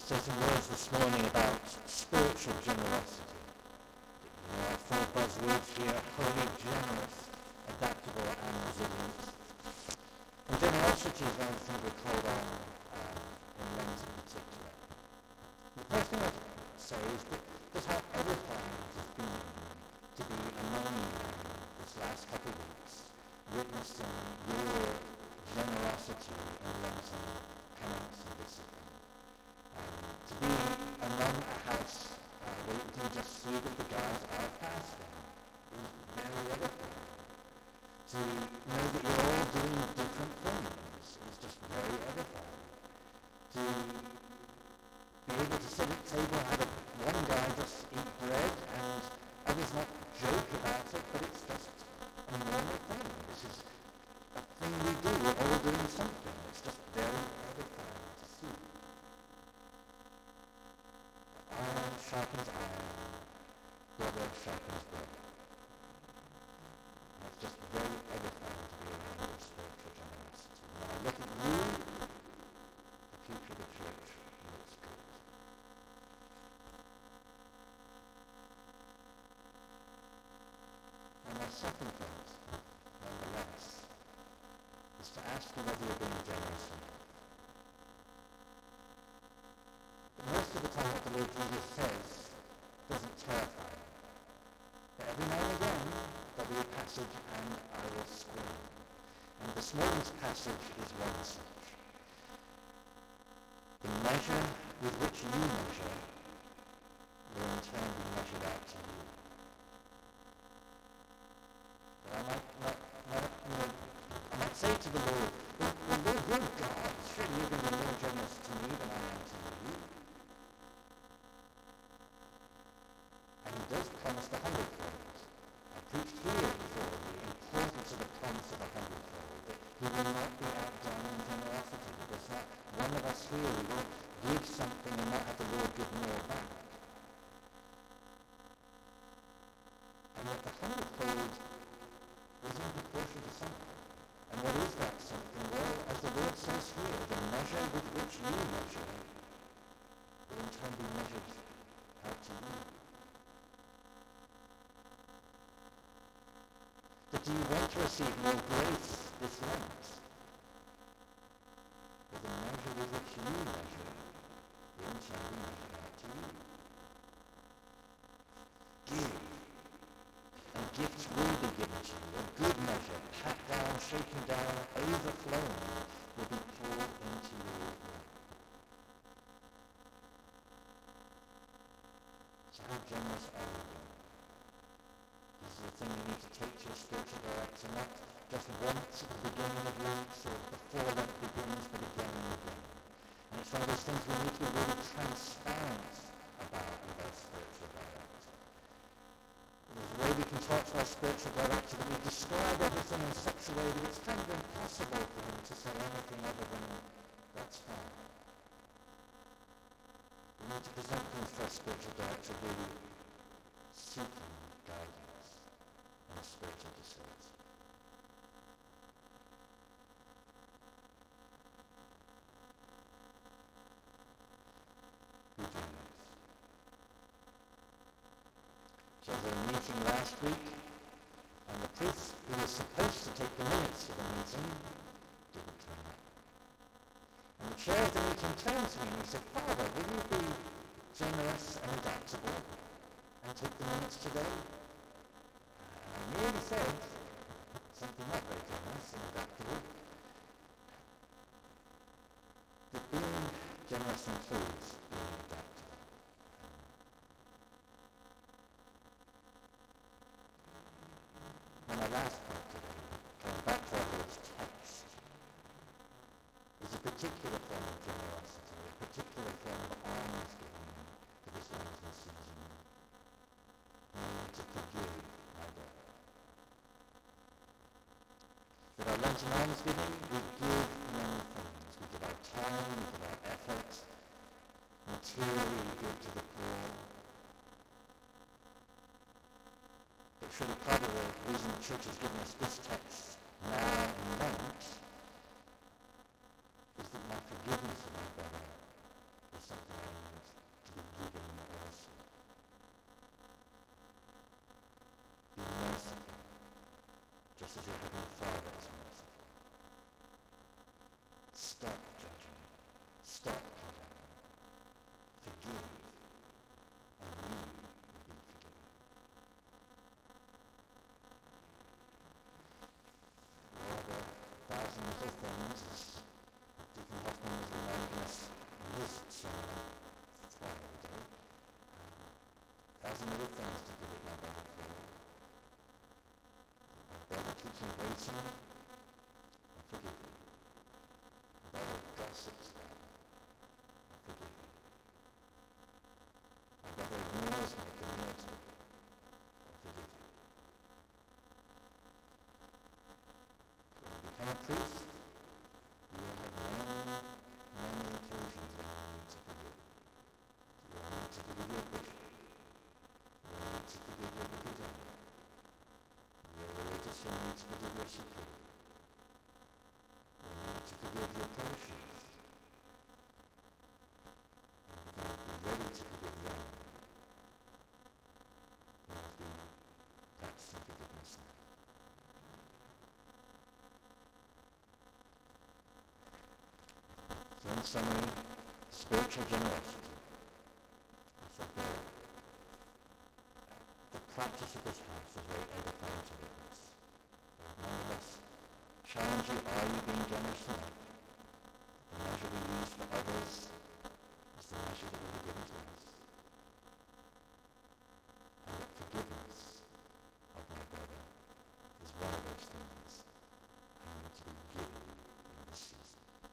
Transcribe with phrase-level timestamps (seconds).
[0.00, 3.36] say some words this morning about spiritual generosity.
[4.24, 7.16] You know, our four buzzwords here, holy, generous,
[7.68, 9.20] adaptable, and resilient.
[10.48, 12.44] And generosity is one things we're called on
[12.96, 13.20] um,
[13.60, 14.72] in Lent in particular.
[15.76, 16.40] The first thing I'd
[16.80, 17.42] say is that
[17.76, 19.44] just how edifying has been
[20.16, 21.20] to be among you
[21.84, 23.12] this last couple of weeks,
[23.52, 24.16] witnessing
[24.48, 24.88] your
[25.52, 27.24] generosity in Lenten
[27.76, 28.91] penance and discipline
[38.42, 42.58] know that you're all doing different things is just very edifying.
[43.54, 43.62] To
[45.28, 46.68] be able to sit at table and have a,
[47.06, 49.02] one guy just eat bread and
[49.46, 49.88] others not
[50.22, 51.70] joke about it, but it's just
[52.32, 53.06] a normal thing.
[53.30, 53.56] This is
[54.34, 55.10] a thing we do.
[55.22, 56.36] We're all doing something.
[56.50, 58.54] It's just very edifying to see.
[61.52, 62.90] Iron sharpens iron,
[63.98, 65.31] brother sharpens brother.
[67.42, 70.62] And just very edifying to be around your spiritual generosity.
[70.78, 71.58] When I look at you,
[73.10, 74.06] the future of the church
[74.46, 75.02] looks good.
[81.26, 82.30] And my second point,
[83.02, 83.90] nonetheless,
[85.02, 87.02] is to ask you whether you're being generous or not.
[90.14, 92.06] But most of the time what the Lord Jesus says
[92.86, 93.82] doesn't terrify you.
[94.94, 95.90] But every now and again
[96.36, 98.56] there'll be a passage and I will squirm.
[99.42, 101.66] And this morning's passage is one such.
[103.78, 104.46] The measure
[104.82, 105.94] with which you measure
[107.30, 108.98] will in turn be measured out to you.
[112.02, 116.22] But I might, might, might, know, I might say to the Lord, well, well Lord,
[116.26, 116.92] you're God.
[117.14, 119.74] Surely you're going to be more generous to me than I am to you.
[123.46, 125.16] And he does promise the hundredfold.
[125.70, 128.72] I preached here before the importance of the promise of a
[129.82, 131.90] he will not be outdone in generosity.
[132.06, 132.46] There's not
[132.78, 133.82] one of us here will
[134.30, 136.46] give something and not have the Lord give more back.
[140.14, 141.34] And yet the hundredfold
[142.46, 143.74] is in proportion to something.
[144.30, 145.46] And what is that something?
[145.50, 150.72] Well, as the Lord says here, the measure with which you measure will in turn
[150.78, 151.26] be measured
[152.06, 152.54] out to you.
[157.10, 159.86] But do you want to receive more grace this Lent?
[162.10, 163.90] Well, the measure with which you measure
[164.82, 166.26] in turn be measured out to you.
[168.90, 169.14] Give
[170.58, 172.18] and gifts will be given to you.
[172.18, 175.70] A good measure, pat down, shaken down, overflowing,
[176.18, 177.78] will be poured into your lap.
[182.50, 183.70] So how generous are you?
[185.46, 189.04] This is the thing you need to take to a spiritual director, not just once
[189.04, 192.64] at the beginning of Lent or before Lent begins, but again and again.
[193.28, 195.92] And it's one of those things we need to be really transparent
[196.40, 198.32] about with our spiritual director.
[199.68, 203.12] There's a way we can talk to our spiritual director that we describe everything in
[203.20, 206.64] such a way that it's kind of impossible for him to say anything other than,
[207.36, 207.92] that's fine.
[210.40, 212.80] We need to present things to our spiritual director really
[213.76, 214.32] seeking
[214.64, 215.28] guidance
[216.16, 217.28] and spiritual discernment.
[225.38, 225.72] Be generous.
[229.12, 230.44] Was a meeting last week,
[231.52, 234.48] and the priest who was supposed to take the minutes of the meeting
[235.36, 236.00] didn't turn up.
[237.44, 240.00] And the chair of the meeting turned to me and he said, Father, will you
[240.16, 240.24] be
[240.96, 242.40] generous and adaptable
[243.20, 244.32] and take the minutes today?
[245.92, 246.72] And I nearly said
[247.76, 249.60] something not very generous and adaptable,
[252.72, 253.28] that being
[253.68, 255.11] generous includes being
[279.22, 280.66] Sometimes long as we do, we give
[280.98, 281.78] many things.
[281.78, 283.70] We give our time, we give our effort,
[284.90, 286.58] materially we give to the poor.
[290.18, 294.10] But surely part of the reason the church has given us this text now and
[294.18, 294.34] then
[296.82, 298.42] is that my forgiveness of my brother
[299.38, 301.30] is something I need to be given
[301.62, 301.94] also.
[305.38, 306.10] Be merciful,
[307.38, 307.91] just as you have
[313.22, 313.42] Stop.
[315.24, 315.64] Forgive.
[317.00, 318.66] And you will be forgiven.
[323.56, 326.02] Are a thousand little things, as
[326.74, 328.30] Deacon Hoffman was reminding us
[328.66, 329.60] in his sermon
[330.38, 330.76] Friday.
[331.74, 332.08] Um,
[332.82, 334.34] thousand little things to my brother.
[336.92, 337.60] My brother keeps
[339.72, 340.12] forgive you.
[341.44, 342.90] My brother gossips about me.
[343.92, 344.48] I forgive you.
[346.64, 348.34] My brother ignores my community.
[349.46, 349.88] I forgive
[354.28, 354.31] you.
[354.48, 354.64] When you
[355.94, 357.06] you will have many,
[357.54, 359.54] many occasions when you need to forgive.
[360.66, 361.98] You will need to forgive your bishop.
[363.22, 364.26] You will need to forgive your
[364.58, 364.98] general.
[366.34, 368.42] Your religious will need to forgive your superior.
[370.26, 371.91] You need to forgive your parishioners.
[387.62, 388.10] in summary,
[388.70, 389.94] spiritual generosity.
[391.38, 391.62] That's the,
[393.94, 396.58] the practice of this house is very edifying to witness.
[397.62, 398.18] Nonetheless,
[398.82, 400.74] challenge you, are you being generous enough?
[401.86, 403.51] The measure we use for others